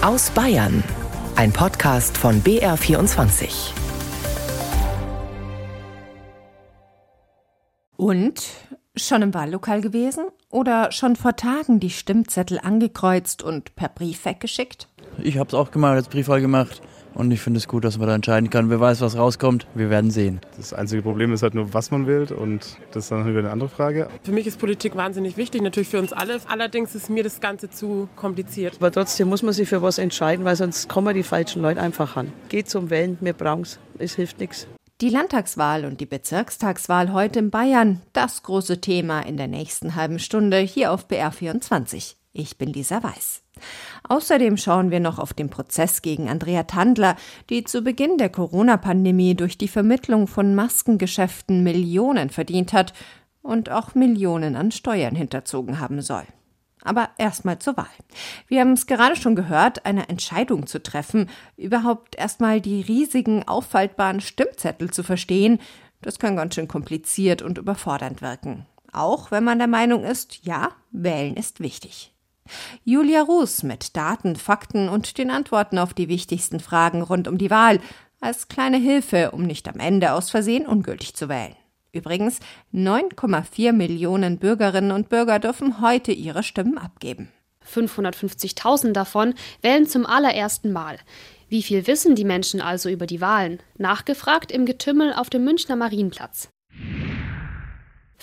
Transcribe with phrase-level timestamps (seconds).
[0.00, 0.84] Aus Bayern.
[1.34, 3.72] Ein Podcast von BR24.
[7.96, 8.44] Und
[8.94, 10.26] schon im Wahllokal gewesen?
[10.50, 14.86] Oder schon vor Tagen die Stimmzettel angekreuzt und per Brief weggeschickt?
[15.20, 16.80] Ich habe es auch gemacht, als Briefwahl gemacht.
[17.14, 18.70] Und ich finde es gut, dass man da entscheiden kann.
[18.70, 19.66] Wer weiß, was rauskommt.
[19.74, 20.40] Wir werden sehen.
[20.56, 22.32] Das einzige Problem ist halt nur, was man wählt.
[22.32, 24.08] Und das ist dann wieder eine andere Frage.
[24.22, 26.38] Für mich ist Politik wahnsinnig wichtig, natürlich für uns alle.
[26.48, 28.76] Allerdings ist mir das Ganze zu kompliziert.
[28.78, 32.16] Aber trotzdem muss man sich für was entscheiden, weil sonst kommen die falschen Leute einfach
[32.16, 32.32] an.
[32.48, 33.78] Geht zum Wählen, wir brauchen es.
[33.98, 34.66] Es hilft nichts.
[35.00, 40.18] Die Landtagswahl und die Bezirkstagswahl heute in Bayern, das große Thema in der nächsten halben
[40.18, 42.16] Stunde hier auf BR24.
[42.40, 43.42] Ich bin Lisa Weiß.
[44.08, 47.16] Außerdem schauen wir noch auf den Prozess gegen Andrea Tandler,
[47.50, 52.92] die zu Beginn der Corona-Pandemie durch die Vermittlung von Maskengeschäften Millionen verdient hat
[53.42, 56.22] und auch Millionen an Steuern hinterzogen haben soll.
[56.84, 57.86] Aber erstmal zur Wahl.
[58.46, 64.20] Wir haben es gerade schon gehört, eine Entscheidung zu treffen, überhaupt erstmal die riesigen auffaltbaren
[64.20, 65.58] Stimmzettel zu verstehen,
[66.02, 68.66] das kann ganz schön kompliziert und überfordernd wirken.
[68.92, 72.14] Auch wenn man der Meinung ist, ja, wählen ist wichtig.
[72.84, 77.50] Julia Ruß mit Daten, Fakten und den Antworten auf die wichtigsten Fragen rund um die
[77.50, 77.80] Wahl
[78.20, 81.54] als kleine Hilfe, um nicht am Ende aus Versehen ungültig zu wählen.
[81.92, 82.40] Übrigens,
[82.74, 87.30] 9,4 Millionen Bürgerinnen und Bürger dürfen heute ihre Stimmen abgeben.
[87.66, 90.98] 550.000 davon wählen zum allerersten Mal.
[91.48, 93.60] Wie viel wissen die Menschen also über die Wahlen?
[93.78, 96.50] Nachgefragt im Getümmel auf dem Münchner Marienplatz.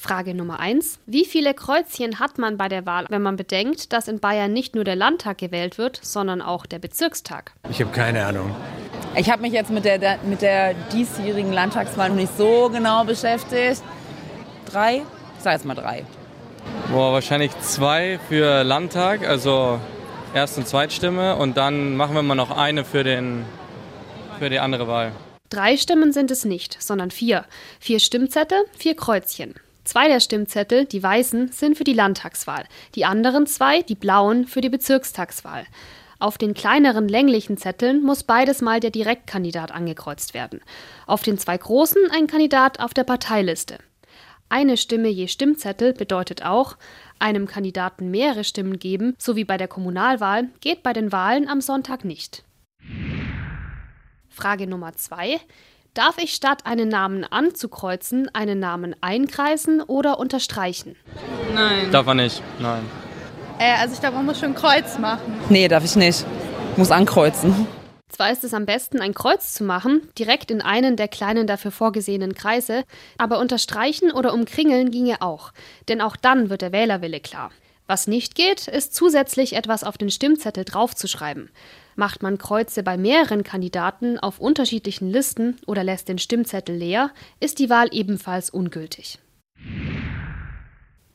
[0.06, 1.00] Frage Nummer 1.
[1.08, 4.76] Wie viele Kreuzchen hat man bei der Wahl, wenn man bedenkt, dass in Bayern nicht
[4.76, 7.54] nur der Landtag gewählt wird, sondern auch der Bezirkstag?
[7.72, 8.56] Ich habe keine Ahnung.
[9.16, 13.82] Ich habe mich jetzt mit der, mit der diesjährigen Landtagswahl noch nicht so genau beschäftigt.
[14.72, 15.02] Drei?
[15.38, 16.06] Ich sage jetzt mal drei.
[16.92, 19.80] Boah, wahrscheinlich zwei für Landtag, also
[20.36, 21.36] Erst- und Zweitstimme.
[21.36, 23.44] Und dann machen wir mal noch eine für, den,
[24.38, 25.14] für die andere Wahl.
[25.50, 27.46] Drei Stimmen sind es nicht, sondern vier.
[27.80, 29.56] Vier Stimmzettel, vier Kreuzchen.
[29.86, 32.66] Zwei der Stimmzettel, die weißen, sind für die Landtagswahl,
[32.96, 35.66] die anderen zwei, die blauen, für die Bezirkstagswahl.
[36.18, 40.62] Auf den kleineren länglichen Zetteln muss beides mal der Direktkandidat angekreuzt werden.
[41.06, 43.78] Auf den zwei großen ein Kandidat auf der Parteiliste.
[44.50, 46.78] Eine Stimme je Stimmzettel bedeutet auch,
[47.20, 51.62] einem Kandidaten mehrere Stimmen geben, so wie bei der Kommunalwahl, geht bei den Wahlen am
[51.62, 52.44] Sonntag nicht.
[54.30, 55.40] Frage Nummer zwei.
[55.96, 60.98] Darf ich statt einen Namen anzukreuzen, einen Namen einkreisen oder unterstreichen?
[61.54, 61.90] Nein.
[61.90, 62.86] Darf man nicht, nein.
[63.60, 65.34] Äh, also ich glaube, man muss schon ein Kreuz machen.
[65.48, 66.26] Nee, darf ich nicht.
[66.76, 67.66] Muss ankreuzen.
[68.10, 71.72] Zwar ist es am besten, ein Kreuz zu machen, direkt in einen der kleinen dafür
[71.72, 72.84] vorgesehenen Kreise,
[73.18, 75.54] aber unterstreichen oder umkringeln ginge auch,
[75.88, 77.52] denn auch dann wird der Wählerwille klar.
[77.88, 81.50] Was nicht geht, ist zusätzlich etwas auf den Stimmzettel draufzuschreiben.
[81.96, 87.60] Macht man Kreuze bei mehreren Kandidaten auf unterschiedlichen Listen oder lässt den Stimmzettel leer, ist
[87.60, 89.20] die Wahl ebenfalls ungültig.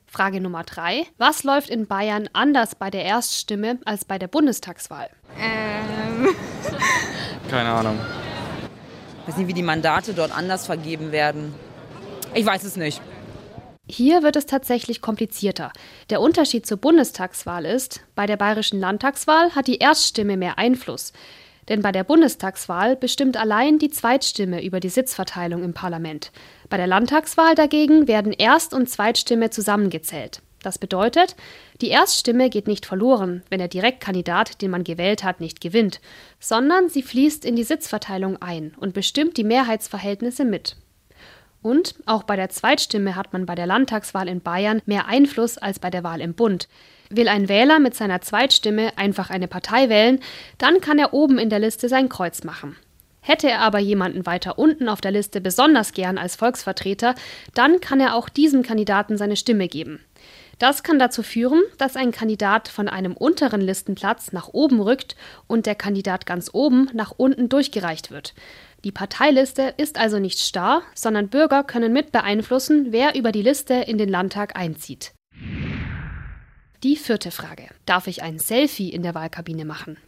[0.07, 1.07] Frage Nummer 3.
[1.19, 5.09] Was läuft in Bayern anders bei der Erststimme als bei der Bundestagswahl?
[5.39, 6.35] Ähm.
[7.51, 7.99] Keine Ahnung.
[9.23, 11.55] Ich weiß nicht, wie die Mandate dort anders vergeben werden.
[12.35, 13.01] Ich weiß es nicht.
[13.91, 15.73] Hier wird es tatsächlich komplizierter.
[16.11, 21.13] Der Unterschied zur Bundestagswahl ist, bei der bayerischen Landtagswahl hat die Erststimme mehr Einfluss.
[21.69, 26.31] Denn bei der Bundestagswahl bestimmt allein die Zweitstimme über die Sitzverteilung im Parlament.
[26.69, 30.41] Bei der Landtagswahl dagegen werden Erst- und Zweitstimme zusammengezählt.
[30.63, 31.35] Das bedeutet,
[31.81, 36.01] die Erststimme geht nicht verloren, wenn der Direktkandidat, den man gewählt hat, nicht gewinnt,
[36.39, 40.77] sondern sie fließt in die Sitzverteilung ein und bestimmt die Mehrheitsverhältnisse mit.
[41.63, 45.79] Und auch bei der Zweitstimme hat man bei der Landtagswahl in Bayern mehr Einfluss als
[45.79, 46.69] bei der Wahl im Bund.
[47.11, 50.21] Will ein Wähler mit seiner Zweitstimme einfach eine Partei wählen,
[50.59, 52.77] dann kann er oben in der Liste sein Kreuz machen.
[53.21, 57.15] Hätte er aber jemanden weiter unten auf der Liste besonders gern als Volksvertreter,
[57.55, 60.01] dann kann er auch diesem Kandidaten seine Stimme geben.
[60.59, 65.17] Das kann dazu führen, dass ein Kandidat von einem unteren Listenplatz nach oben rückt
[65.47, 68.35] und der Kandidat ganz oben nach unten durchgereicht wird.
[68.83, 73.75] Die Parteiliste ist also nicht starr, sondern Bürger können mit beeinflussen, wer über die Liste
[73.75, 75.13] in den Landtag einzieht.
[76.83, 77.69] Die vierte Frage.
[77.85, 79.99] Darf ich ein Selfie in der Wahlkabine machen?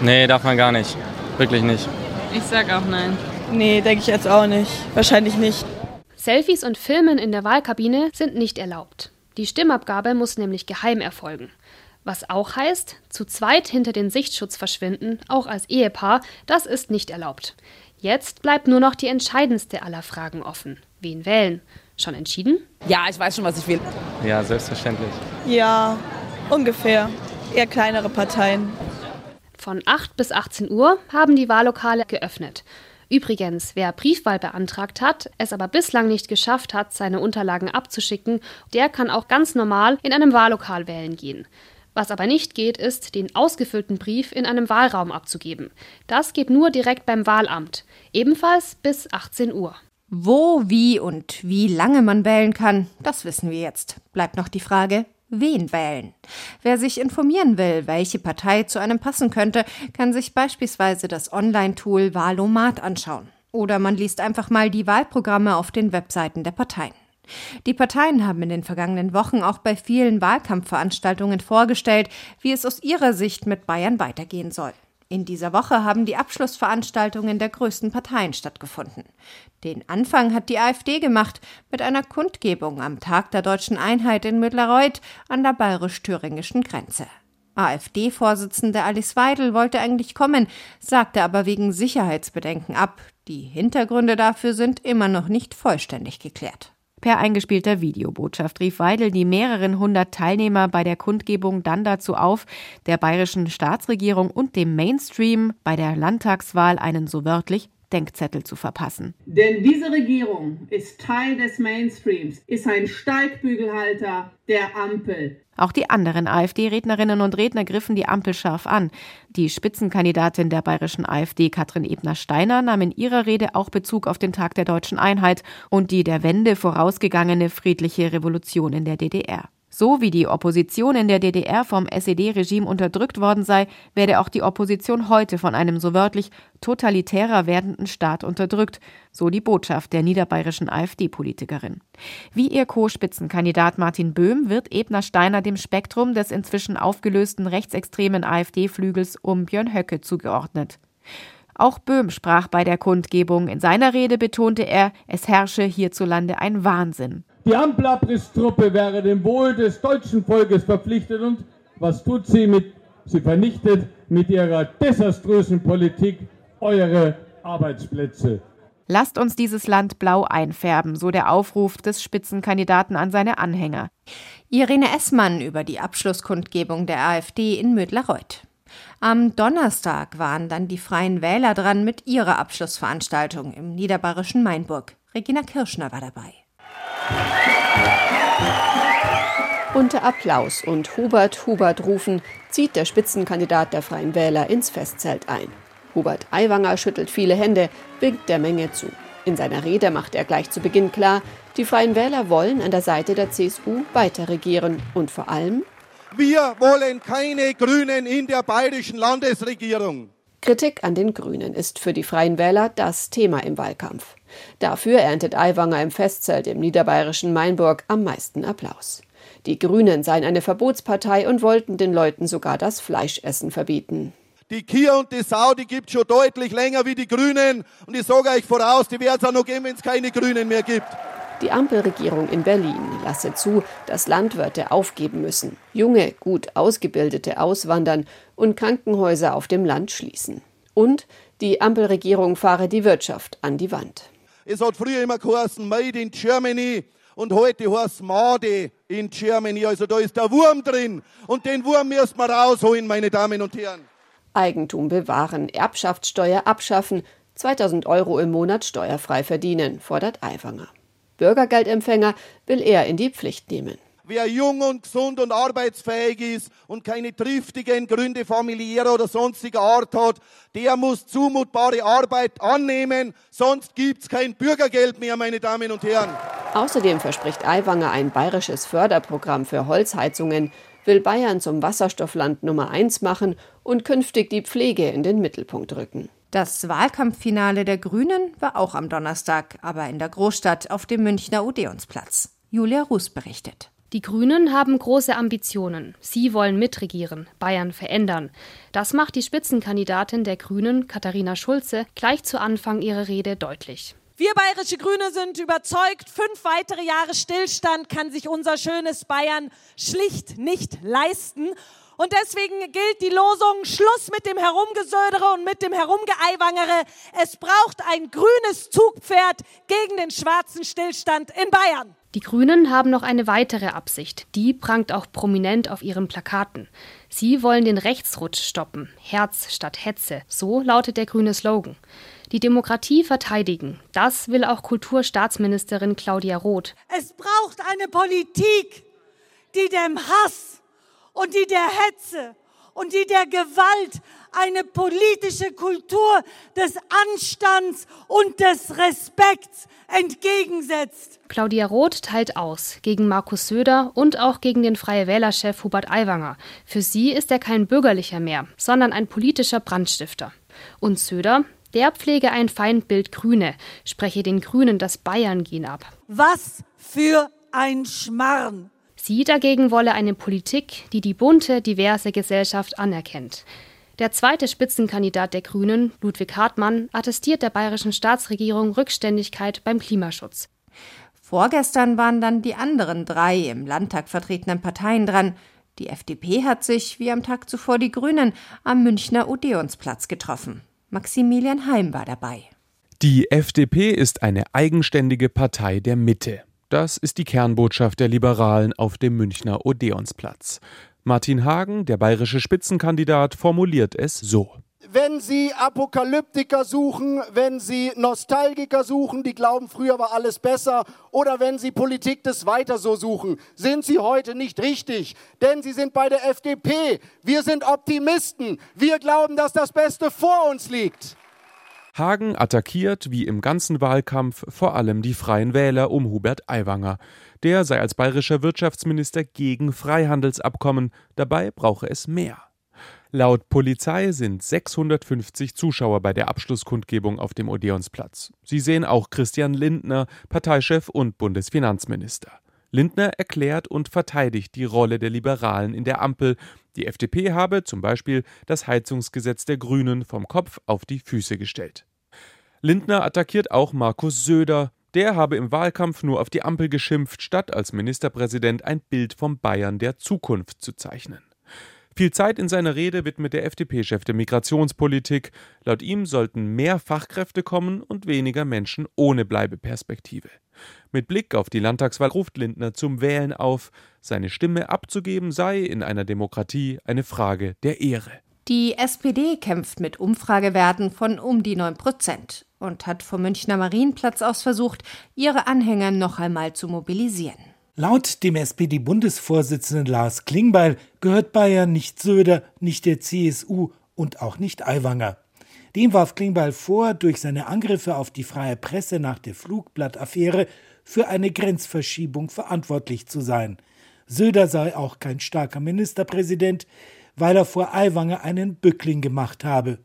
[0.00, 0.96] Nee, darf man gar nicht.
[1.36, 1.86] Wirklich nicht.
[2.32, 3.16] Ich sag auch nein.
[3.50, 4.70] Nee, denke ich jetzt auch nicht.
[4.94, 5.66] Wahrscheinlich nicht.
[6.16, 9.12] Selfies und Filmen in der Wahlkabine sind nicht erlaubt.
[9.36, 11.50] Die Stimmabgabe muss nämlich geheim erfolgen.
[12.04, 17.10] Was auch heißt, zu zweit hinter den Sichtschutz verschwinden, auch als Ehepaar, das ist nicht
[17.10, 17.54] erlaubt.
[18.02, 20.80] Jetzt bleibt nur noch die entscheidendste aller Fragen offen.
[20.98, 21.60] Wen wählen?
[21.96, 22.58] Schon entschieden?
[22.88, 23.78] Ja, ich weiß schon, was ich will.
[24.26, 25.08] Ja, selbstverständlich.
[25.46, 25.96] Ja,
[26.50, 27.08] ungefähr.
[27.54, 28.72] Eher kleinere Parteien.
[29.56, 32.64] Von 8 bis 18 Uhr haben die Wahllokale geöffnet.
[33.08, 38.40] Übrigens, wer Briefwahl beantragt hat, es aber bislang nicht geschafft hat, seine Unterlagen abzuschicken,
[38.74, 41.46] der kann auch ganz normal in einem Wahllokal wählen gehen.
[41.94, 45.70] Was aber nicht geht, ist, den ausgefüllten Brief in einem Wahlraum abzugeben.
[46.06, 49.74] Das geht nur direkt beim Wahlamt, ebenfalls bis 18 Uhr.
[50.08, 53.96] Wo, wie und wie lange man wählen kann, das wissen wir jetzt.
[54.12, 56.14] Bleibt noch die Frage, wen wählen.
[56.62, 59.64] Wer sich informieren will, welche Partei zu einem passen könnte,
[59.94, 63.28] kann sich beispielsweise das Online-Tool Wahlomat anschauen.
[63.52, 66.92] Oder man liest einfach mal die Wahlprogramme auf den Webseiten der Parteien.
[67.66, 72.08] Die Parteien haben in den vergangenen Wochen auch bei vielen Wahlkampfveranstaltungen vorgestellt,
[72.40, 74.72] wie es aus ihrer Sicht mit Bayern weitergehen soll.
[75.12, 79.04] In dieser Woche haben die Abschlussveranstaltungen der größten Parteien stattgefunden.
[79.62, 84.40] Den Anfang hat die AfD gemacht mit einer Kundgebung am Tag der deutschen Einheit in
[84.40, 87.06] Mittlerreuth an der bayerisch-thüringischen Grenze.
[87.54, 90.46] AfD-Vorsitzende Alice Weidel wollte eigentlich kommen,
[90.80, 93.02] sagte aber wegen Sicherheitsbedenken ab.
[93.28, 96.72] Die Hintergründe dafür sind immer noch nicht vollständig geklärt.
[97.02, 102.46] Per eingespielter Videobotschaft rief Weidel die mehreren hundert Teilnehmer bei der Kundgebung dann dazu auf,
[102.86, 109.14] der bayerischen Staatsregierung und dem Mainstream bei der Landtagswahl einen so wörtlich Denkzettel zu verpassen.
[109.26, 115.42] Denn diese Regierung ist Teil des Mainstreams, ist ein Steigbügelhalter der Ampel.
[115.56, 118.90] Auch die anderen AfD-Rednerinnen und Redner griffen die Ampel scharf an.
[119.28, 124.32] Die Spitzenkandidatin der bayerischen AfD, Katrin Ebner-Steiner, nahm in ihrer Rede auch Bezug auf den
[124.32, 129.50] Tag der deutschen Einheit und die der Wende vorausgegangene friedliche Revolution in der DDR.
[129.74, 134.42] So wie die Opposition in der DDR vom SED-Regime unterdrückt worden sei, werde auch die
[134.42, 136.30] Opposition heute von einem so wörtlich
[136.60, 138.80] totalitärer werdenden Staat unterdrückt,
[139.12, 141.80] so die Botschaft der niederbayerischen AfD-Politikerin.
[142.34, 149.16] Wie ihr Co-Spitzenkandidat Martin Böhm wird Ebner Steiner dem Spektrum des inzwischen aufgelösten rechtsextremen AfD-Flügels
[149.22, 150.80] um Björn Höcke zugeordnet.
[151.54, 153.48] Auch Böhm sprach bei der Kundgebung.
[153.48, 157.24] In seiner Rede betonte er, es herrsche hierzulande ein Wahnsinn.
[157.44, 161.44] Die Ampelabristruppe wäre dem Wohl des deutschen Volkes verpflichtet und
[161.80, 162.74] was tut sie mit?
[163.04, 166.20] Sie vernichtet mit ihrer desaströsen Politik
[166.60, 168.40] eure Arbeitsplätze.
[168.86, 173.88] Lasst uns dieses Land blau einfärben, so der Aufruf des Spitzenkandidaten an seine Anhänger.
[174.48, 178.46] Irene Essmann über die Abschlusskundgebung der AfD in Mödlareuth.
[179.00, 184.96] Am Donnerstag waren dann die Freien Wähler dran mit ihrer Abschlussveranstaltung im niederbayerischen Mainburg.
[185.14, 186.34] Regina Kirschner war dabei.
[189.74, 195.48] Unter Applaus und Hubert, Hubert rufen, zieht der Spitzenkandidat der Freien Wähler ins Festzelt ein.
[195.94, 197.68] Hubert Aiwanger schüttelt viele Hände,
[198.00, 198.86] winkt der Menge zu.
[199.24, 201.22] In seiner Rede macht er gleich zu Beginn klar,
[201.56, 205.64] die Freien Wähler wollen an der Seite der CSU weiter regieren und vor allem
[206.14, 210.10] wir wollen keine Grünen in der bayerischen Landesregierung.
[210.42, 214.16] Kritik an den Grünen ist für die Freien Wähler das Thema im Wahlkampf.
[214.58, 219.02] Dafür erntet Aiwanger im Festzelt im niederbayerischen Mainburg am meisten Applaus.
[219.46, 224.12] Die Grünen seien eine Verbotspartei und wollten den Leuten sogar das Fleischessen verbieten.
[224.50, 227.64] Die Kia und die Sau, die gibt schon deutlich länger wie die Grünen.
[227.86, 230.48] Und ich sage euch voraus, die werden es auch noch geben, wenn es keine Grünen
[230.48, 230.88] mehr gibt.
[231.42, 238.06] Die Ampelregierung in Berlin lasse zu, dass Landwirte aufgeben müssen, junge, gut ausgebildete auswandern
[238.42, 240.42] und Krankenhäuser auf dem Land schließen.
[240.74, 241.06] Und
[241.40, 244.10] die Ampelregierung fahre die Wirtschaft an die Wand.
[244.44, 246.82] Es hat früher immer geheißen Made in Germany
[247.14, 249.64] und heute heißt Made in Germany.
[249.64, 253.56] Also da ist der Wurm drin und den Wurm müssen wir rausholen, meine Damen und
[253.56, 253.82] Herren.
[254.34, 257.04] Eigentum bewahren, Erbschaftssteuer abschaffen,
[257.36, 260.66] 2000 Euro im Monat steuerfrei verdienen, fordert Aiwanger.
[261.16, 263.78] Bürgergeldempfänger will er in die Pflicht nehmen.
[264.14, 269.94] Wer jung und gesund und arbeitsfähig ist und keine triftigen Gründe familiärer oder sonstiger Art
[269.94, 270.16] hat,
[270.54, 276.10] der muss zumutbare Arbeit annehmen, sonst gibt's kein Bürgergeld mehr, meine Damen und Herren.
[276.52, 280.52] Außerdem verspricht Aiwanger ein bayerisches Förderprogramm für Holzheizungen,
[280.84, 286.10] will Bayern zum Wasserstoffland Nummer eins machen und künftig die Pflege in den Mittelpunkt rücken.
[286.30, 291.46] Das Wahlkampffinale der Grünen war auch am Donnerstag, aber in der Großstadt auf dem Münchner
[291.46, 292.36] Odeonsplatz.
[292.50, 293.71] Julia Ruß berichtet.
[293.92, 295.94] Die Grünen haben große Ambitionen.
[296.00, 298.30] Sie wollen mitregieren, Bayern verändern.
[298.72, 303.94] Das macht die Spitzenkandidatin der Grünen, Katharina Schulze, gleich zu Anfang ihrer Rede deutlich.
[304.16, 310.38] Wir bayerische Grüne sind überzeugt, fünf weitere Jahre Stillstand kann sich unser schönes Bayern schlicht
[310.38, 311.50] nicht leisten.
[311.98, 316.86] Und deswegen gilt die Losung Schluss mit dem Herumgesödere und mit dem Herumgeeiwangere.
[317.22, 321.94] Es braucht ein grünes Zugpferd gegen den schwarzen Stillstand in Bayern.
[322.14, 324.26] Die Grünen haben noch eine weitere Absicht.
[324.34, 326.68] Die prangt auch prominent auf ihren Plakaten.
[327.08, 328.90] Sie wollen den Rechtsrutsch stoppen.
[329.00, 330.20] Herz statt Hetze.
[330.28, 331.74] So lautet der grüne Slogan.
[332.30, 333.80] Die Demokratie verteidigen.
[333.92, 336.74] Das will auch Kulturstaatsministerin Claudia Roth.
[336.98, 338.84] Es braucht eine Politik,
[339.54, 340.60] die dem Hass
[341.14, 342.36] und die der Hetze
[342.74, 344.02] und die der Gewalt
[344.32, 346.22] eine politische Kultur
[346.56, 351.20] des Anstands und des Respekts entgegensetzt.
[351.28, 356.36] Claudia Roth teilt aus gegen Markus Söder und auch gegen den Freie Wählerchef Hubert Aiwanger.
[356.64, 360.32] Für sie ist er kein bürgerlicher mehr, sondern ein politischer Brandstifter.
[360.80, 365.84] Und Söder, der pflege ein Feindbild Grüne, spreche den Grünen das Bayern-Gen ab.
[366.08, 368.70] Was für ein Schmarrn!
[368.96, 373.44] Sie dagegen wolle eine Politik, die die bunte, diverse Gesellschaft anerkennt.
[373.98, 380.48] Der zweite Spitzenkandidat der Grünen, Ludwig Hartmann, attestiert der bayerischen Staatsregierung Rückständigkeit beim Klimaschutz.
[381.20, 385.34] Vorgestern waren dann die anderen drei im Landtag vertretenen Parteien dran.
[385.78, 388.32] Die FDP hat sich, wie am Tag zuvor die Grünen,
[388.64, 390.62] am Münchner Odeonsplatz getroffen.
[390.90, 392.44] Maximilian Heim war dabei.
[393.00, 396.42] Die FDP ist eine eigenständige Partei der Mitte.
[396.68, 400.60] Das ist die Kernbotschaft der Liberalen auf dem Münchner Odeonsplatz.
[401.04, 404.52] Martin Hagen, der bayerische Spitzenkandidat, formuliert es so.
[404.88, 411.40] Wenn Sie Apokalyptiker suchen, wenn Sie Nostalgiker suchen, die glauben, früher war alles besser, oder
[411.40, 415.16] wenn Sie Politik des Weiter so suchen, sind Sie heute nicht richtig.
[415.40, 417.00] Denn Sie sind bei der FDP.
[417.22, 418.60] Wir sind Optimisten.
[418.76, 421.16] Wir glauben, dass das Beste vor uns liegt.
[421.94, 426.96] Hagen attackiert, wie im ganzen Wahlkampf, vor allem die Freien Wähler um Hubert Aiwanger.
[427.42, 432.38] Der sei als bayerischer Wirtschaftsminister gegen Freihandelsabkommen, dabei brauche es mehr.
[433.10, 438.32] Laut Polizei sind 650 Zuschauer bei der Abschlusskundgebung auf dem Odeonsplatz.
[438.42, 442.32] Sie sehen auch Christian Lindner, Parteichef und Bundesfinanzminister.
[442.70, 446.36] Lindner erklärt und verteidigt die Rolle der Liberalen in der Ampel.
[446.76, 451.84] Die FDP habe zum Beispiel das Heizungsgesetz der Grünen vom Kopf auf die Füße gestellt.
[452.62, 454.72] Lindner attackiert auch Markus Söder.
[454.94, 459.38] Der habe im Wahlkampf nur auf die Ampel geschimpft, statt als Ministerpräsident ein Bild vom
[459.38, 461.22] Bayern der Zukunft zu zeichnen.
[461.94, 465.30] Viel Zeit in seiner Rede widmet der FDP-Chef der Migrationspolitik.
[465.64, 470.28] Laut ihm sollten mehr Fachkräfte kommen und weniger Menschen ohne Bleibeperspektive.
[470.90, 473.72] Mit Blick auf die Landtagswahl ruft Lindner zum Wählen auf.
[474.00, 478.10] Seine Stimme abzugeben sei in einer Demokratie eine Frage der Ehre.
[478.48, 484.22] Die SPD kämpft mit Umfragewerten von um die 9 Prozent und hat vom Münchner Marienplatz
[484.22, 484.82] aus versucht,
[485.14, 487.38] ihre Anhänger noch einmal zu mobilisieren.
[487.74, 494.66] Laut dem SPD-Bundesvorsitzenden Lars Klingbeil gehört Bayern nicht Söder, nicht der CSU und auch nicht
[494.66, 495.16] Aiwanger.
[495.74, 500.46] Dem warf Klingbeil vor, durch seine Angriffe auf die freie Presse nach der Flugblattaffäre
[500.84, 503.56] für eine Grenzverschiebung verantwortlich zu sein.
[504.06, 506.66] Söder sei auch kein starker Ministerpräsident,
[507.16, 509.78] weil er vor Aiwanger einen Bückling gemacht habe.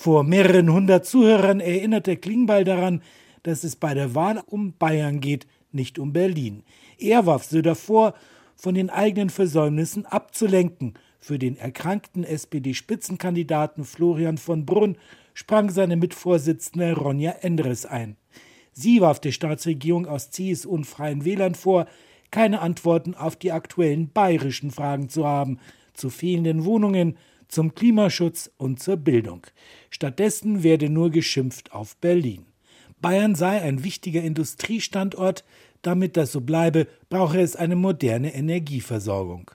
[0.00, 3.02] Vor mehreren hundert Zuhörern erinnerte Klingbeil daran,
[3.42, 6.62] dass es bei der Wahl um Bayern geht, nicht um Berlin.
[6.98, 8.14] Er warf Söder vor,
[8.54, 10.94] von den eigenen Versäumnissen abzulenken.
[11.18, 14.96] Für den erkrankten SPD-Spitzenkandidaten Florian von Brunn
[15.34, 18.16] sprang seine Mitvorsitzende Ronja Endres ein.
[18.72, 21.86] Sie warf der Staatsregierung aus CSU und Freien Wählern vor,
[22.30, 25.58] keine Antworten auf die aktuellen bayerischen Fragen zu haben,
[25.92, 27.16] zu fehlenden Wohnungen,
[27.48, 29.46] zum Klimaschutz und zur Bildung.
[29.90, 32.46] Stattdessen werde nur geschimpft auf Berlin.
[33.00, 35.44] Bayern sei ein wichtiger Industriestandort,
[35.82, 39.50] damit das so bleibe, brauche es eine moderne Energieversorgung.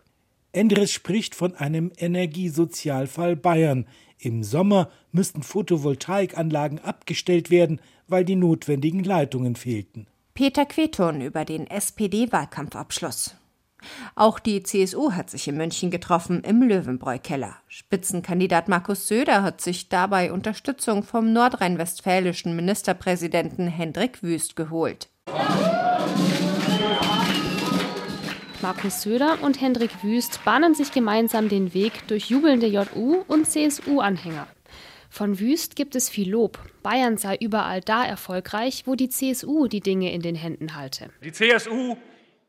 [0.51, 3.87] Endres spricht von einem Energiesozialfall Bayern.
[4.19, 10.07] Im Sommer müssten Photovoltaikanlagen abgestellt werden, weil die notwendigen Leitungen fehlten.
[10.33, 13.35] Peter Queton über den SPD-Wahlkampfabschluss.
[14.15, 17.55] Auch die CSU hat sich in München getroffen im Löwenbräu-Keller.
[17.67, 25.09] Spitzenkandidat Markus Söder hat sich dabei Unterstützung vom nordrhein-westfälischen Ministerpräsidenten Hendrik Wüst geholt.
[28.61, 34.47] Markus Söder und Hendrik Wüst bahnen sich gemeinsam den Weg durch jubelnde JU- und CSU-Anhänger.
[35.09, 36.57] Von Wüst gibt es viel Lob.
[36.81, 41.09] Bayern sei überall da erfolgreich, wo die CSU die Dinge in den Händen halte.
[41.23, 41.97] Die CSU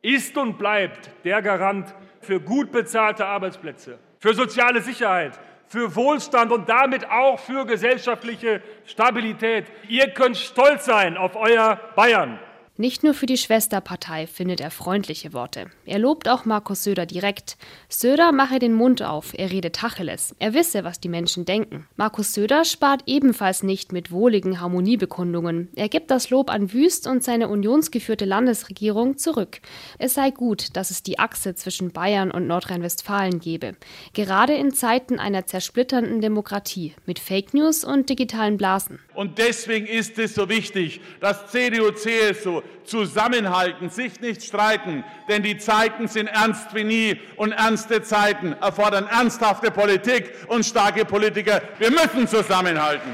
[0.04, 5.32] ist und bleibt der Garant für gut bezahlte Arbeitsplätze, für soziale Sicherheit,
[5.66, 9.66] für Wohlstand und damit auch für gesellschaftliche Stabilität.
[9.88, 12.38] Ihr könnt stolz sein auf euer Bayern.
[12.76, 15.70] Nicht nur für die Schwesterpartei findet er freundliche Worte.
[15.86, 17.56] Er lobt auch Markus Söder direkt.
[17.88, 20.34] Söder mache den Mund auf, er rede Tacheles.
[20.40, 21.86] Er wisse, was die Menschen denken.
[21.94, 25.68] Markus Söder spart ebenfalls nicht mit wohligen Harmoniebekundungen.
[25.76, 29.60] Er gibt das Lob an Wüst und seine unionsgeführte Landesregierung zurück.
[30.00, 33.76] Es sei gut, dass es die Achse zwischen Bayern und Nordrhein-Westfalen gebe.
[34.14, 38.98] Gerade in Zeiten einer zersplitternden Demokratie mit Fake News und digitalen Blasen.
[39.14, 45.58] Und deswegen ist es so wichtig, dass CDU, CSU zusammenhalten, sich nicht streiten, denn die
[45.58, 51.62] Zeiten sind ernst wie nie und ernste Zeiten erfordern ernsthafte Politik und starke Politiker.
[51.78, 53.10] Wir müssen zusammenhalten.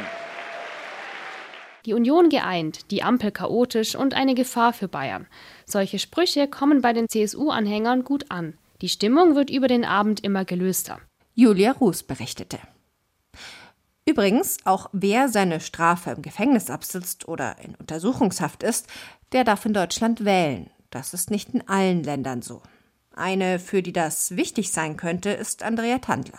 [1.86, 5.26] Die Union geeint, die Ampel chaotisch und eine Gefahr für Bayern.
[5.64, 8.58] Solche Sprüche kommen bei den CSU-Anhängern gut an.
[8.82, 11.00] Die Stimmung wird über den Abend immer gelöster.
[11.34, 12.58] Julia Ruß berichtete.
[14.06, 18.88] Übrigens, auch wer seine Strafe im Gefängnis absitzt oder in Untersuchungshaft ist,
[19.32, 20.70] der darf in Deutschland wählen.
[20.90, 22.62] Das ist nicht in allen Ländern so.
[23.12, 26.38] Eine, für die das wichtig sein könnte, ist Andrea Tandler.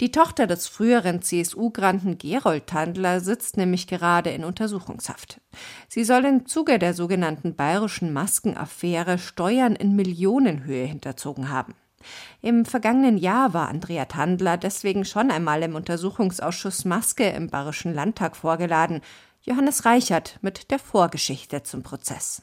[0.00, 5.40] Die Tochter des früheren CSU-Granten Gerold Tandler sitzt nämlich gerade in Untersuchungshaft.
[5.88, 11.74] Sie soll im Zuge der sogenannten bayerischen Maskenaffäre Steuern in Millionenhöhe hinterzogen haben.
[12.40, 18.36] Im vergangenen Jahr war Andrea Tandler deswegen schon einmal im Untersuchungsausschuss Maske im Bayerischen Landtag
[18.36, 19.00] vorgeladen.
[19.44, 22.42] Johannes Reichert mit der Vorgeschichte zum Prozess.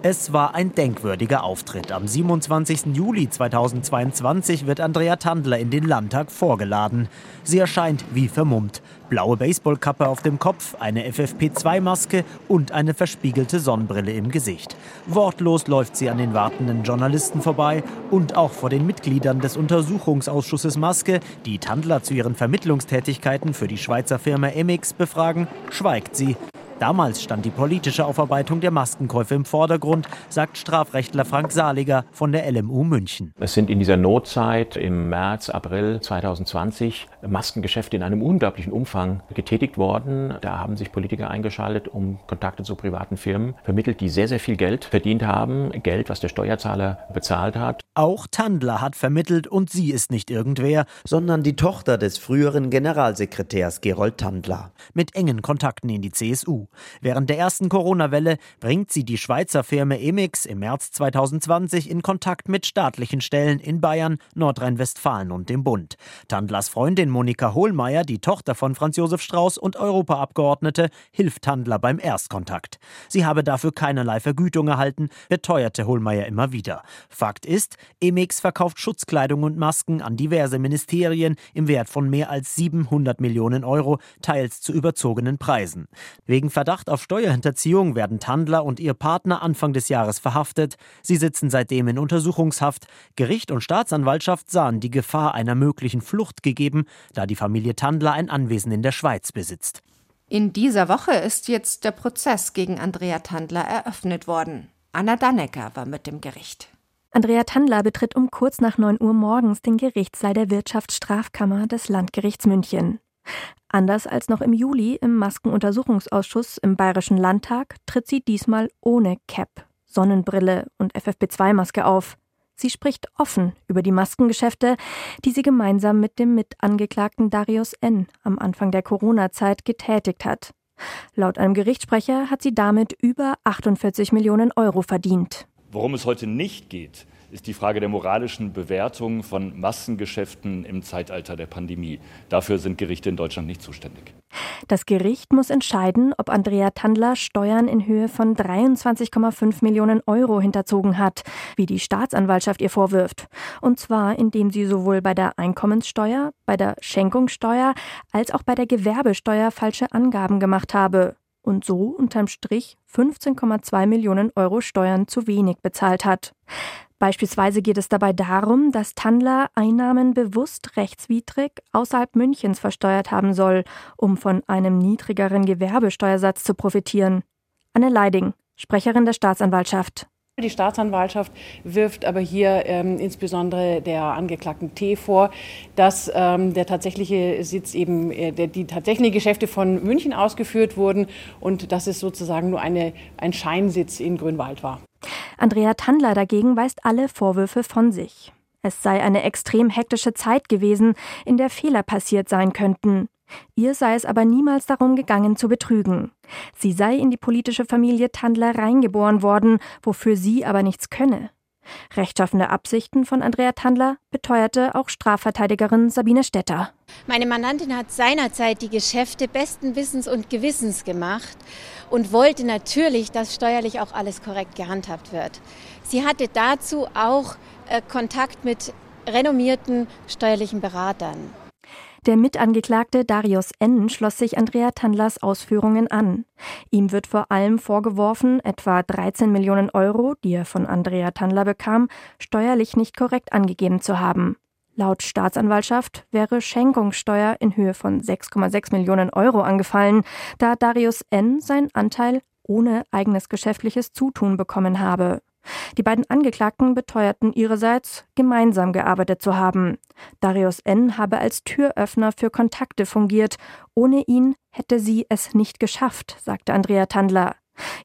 [0.00, 1.90] Es war ein denkwürdiger Auftritt.
[1.90, 2.94] Am 27.
[2.94, 7.08] Juli 2022 wird Andrea Tandler in den Landtag vorgeladen.
[7.42, 8.80] Sie erscheint wie vermummt.
[9.14, 14.74] Blaue Baseballkappe auf dem Kopf, eine FFP2-Maske und eine verspiegelte Sonnenbrille im Gesicht.
[15.06, 20.76] Wortlos läuft sie an den wartenden Journalisten vorbei und auch vor den Mitgliedern des Untersuchungsausschusses
[20.78, 26.34] Maske, die Tandler zu ihren Vermittlungstätigkeiten für die Schweizer Firma Emix befragen, schweigt sie.
[26.80, 32.50] Damals stand die politische Aufarbeitung der Maskenkäufe im Vordergrund, sagt Strafrechtler Frank Saliger von der
[32.50, 33.32] LMU München.
[33.38, 39.78] Es sind in dieser Notzeit im März, April 2020 Maskengeschäfte in einem unglaublichen Umfang getätigt
[39.78, 40.34] worden.
[40.40, 44.56] Da haben sich Politiker eingeschaltet, um Kontakte zu privaten Firmen vermittelt, die sehr, sehr viel
[44.56, 45.70] Geld verdient haben.
[45.82, 47.82] Geld, was der Steuerzahler bezahlt hat.
[47.94, 53.80] Auch Tandler hat vermittelt und sie ist nicht irgendwer, sondern die Tochter des früheren Generalsekretärs
[53.80, 54.72] Gerold Tandler.
[54.94, 56.66] Mit engen Kontakten in die CSU.
[57.00, 62.48] Während der ersten Corona-Welle bringt sie die Schweizer Firma Emix im März 2020 in Kontakt
[62.48, 65.96] mit staatlichen Stellen in Bayern, Nordrhein-Westfalen und dem Bund.
[66.28, 72.00] Tandlers Freundin Monika Hohlmeier, die Tochter von Franz Josef Strauß und Europaabgeordnete, hilft Tandler beim
[72.00, 72.80] Erstkontakt.
[73.08, 76.82] Sie habe dafür keinerlei Vergütung erhalten, beteuerte Hohlmeier immer wieder.
[77.08, 82.56] Fakt ist, Emix verkauft Schutzkleidung und Masken an diverse Ministerien im Wert von mehr als
[82.56, 85.86] 700 Millionen Euro, teils zu überzogenen Preisen.
[86.26, 90.74] Wegen Verdacht auf Steuerhinterziehung werden Tandler und ihr Partner Anfang des Jahres verhaftet.
[91.00, 92.88] Sie sitzen seitdem in Untersuchungshaft.
[93.14, 98.30] Gericht und Staatsanwaltschaft sahen die Gefahr einer möglichen Flucht gegeben, da die Familie Tandler ein
[98.30, 99.82] Anwesen in der Schweiz besitzt.
[100.28, 104.70] In dieser Woche ist jetzt der Prozess gegen Andrea Tandler eröffnet worden.
[104.92, 106.68] Anna Dannecker war mit dem Gericht.
[107.10, 112.46] Andrea Tandler betritt um kurz nach 9 Uhr morgens den Gerichtssaal der Wirtschaftsstrafkammer des Landgerichts
[112.46, 112.98] München.
[113.68, 119.66] Anders als noch im Juli im Maskenuntersuchungsausschuss im Bayerischen Landtag tritt sie diesmal ohne Cap,
[119.84, 122.16] Sonnenbrille und FFP2-Maske auf.
[122.56, 124.76] Sie spricht offen über die Maskengeschäfte,
[125.24, 128.06] die sie gemeinsam mit dem Mitangeklagten Darius N.
[128.22, 130.54] am Anfang der Corona-Zeit getätigt hat.
[131.14, 135.46] Laut einem Gerichtssprecher hat sie damit über 48 Millionen Euro verdient.
[135.70, 141.36] Worum es heute nicht geht, ist die Frage der moralischen Bewertung von Massengeschäften im Zeitalter
[141.36, 142.00] der Pandemie.
[142.28, 144.14] Dafür sind Gerichte in Deutschland nicht zuständig.
[144.68, 150.98] Das Gericht muss entscheiden, ob Andrea Tandler Steuern in Höhe von 23,5 Millionen Euro hinterzogen
[150.98, 151.22] hat,
[151.56, 153.26] wie die Staatsanwaltschaft ihr vorwirft.
[153.60, 157.74] Und zwar, indem sie sowohl bei der Einkommenssteuer, bei der Schenkungssteuer
[158.12, 164.32] als auch bei der Gewerbesteuer falsche Angaben gemacht habe und so unterm Strich 15,2 Millionen
[164.34, 166.34] Euro Steuern zu wenig bezahlt hat.
[166.98, 173.64] Beispielsweise geht es dabei darum, dass Tandler Einnahmen bewusst rechtswidrig außerhalb Münchens versteuert haben soll,
[173.96, 177.22] um von einem niedrigeren Gewerbesteuersatz zu profitieren.
[177.74, 180.06] Anne Leiding, Sprecherin der Staatsanwaltschaft.
[180.42, 181.30] Die Staatsanwaltschaft
[181.62, 185.30] wirft aber hier ähm, insbesondere der Angeklagten T vor,
[185.76, 191.06] dass ähm, der tatsächliche Sitz eben, äh, der, die tatsächlichen Geschäfte von München ausgeführt wurden
[191.38, 194.80] und dass es sozusagen nur eine, ein Scheinsitz in Grünwald war.
[195.38, 198.32] Andrea Tandler dagegen weist alle Vorwürfe von sich.
[198.62, 200.94] Es sei eine extrem hektische Zeit gewesen,
[201.24, 203.08] in der Fehler passiert sein könnten.
[203.54, 206.12] Ihr sei es aber niemals darum gegangen zu betrügen.
[206.56, 211.30] Sie sei in die politische Familie Tandler reingeboren worden, wofür sie aber nichts könne.
[211.96, 216.70] Rechtschaffende Absichten von Andrea Tandler beteuerte auch Strafverteidigerin Sabine Stetter.
[217.06, 221.36] Meine Mandantin hat seinerzeit die Geschäfte besten Wissens und Gewissens gemacht
[221.90, 225.40] und wollte natürlich, dass steuerlich auch alles korrekt gehandhabt wird.
[225.82, 227.36] Sie hatte dazu auch
[227.68, 228.72] äh, Kontakt mit
[229.06, 231.30] renommierten steuerlichen Beratern.
[232.06, 233.88] Der Mitangeklagte Darius N.
[233.88, 236.26] schloss sich Andrea Tandlers Ausführungen an.
[236.70, 241.88] Ihm wird vor allem vorgeworfen, etwa 13 Millionen Euro, die er von Andrea Tandler bekam,
[242.18, 244.36] steuerlich nicht korrekt angegeben zu haben.
[244.74, 250.02] Laut Staatsanwaltschaft wäre Schenkungssteuer in Höhe von 6,6 Millionen Euro angefallen,
[250.36, 251.40] da Darius N.
[251.40, 255.22] seinen Anteil ohne eigenes geschäftliches Zutun bekommen habe.
[255.76, 259.78] Die beiden Angeklagten beteuerten ihrerseits, gemeinsam gearbeitet zu haben.
[260.20, 260.96] Darius N.
[260.98, 263.36] habe als Türöffner für Kontakte fungiert.
[263.74, 267.36] Ohne ihn hätte sie es nicht geschafft, sagte Andrea Tandler.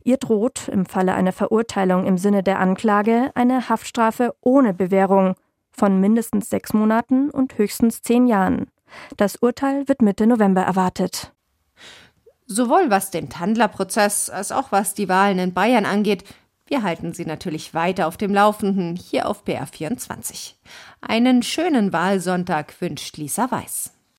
[0.04, 5.36] Ihr droht im Falle einer Verurteilung im Sinne der Anklage eine Haftstrafe ohne Bewährung
[5.72, 8.67] von mindestens sechs Monaten und höchstens zehn Jahren.
[9.17, 11.34] Das Urteil wird Mitte November erwartet.
[12.48, 16.24] Sowohl was den Tandler-Prozess als auch was die Wahlen in Bayern angeht,
[16.69, 20.53] wir halten Sie natürlich weiter auf dem Laufenden hier auf BR24.
[21.01, 23.99] Einen schönen Wahlsonntag wünscht Lisa Weiß.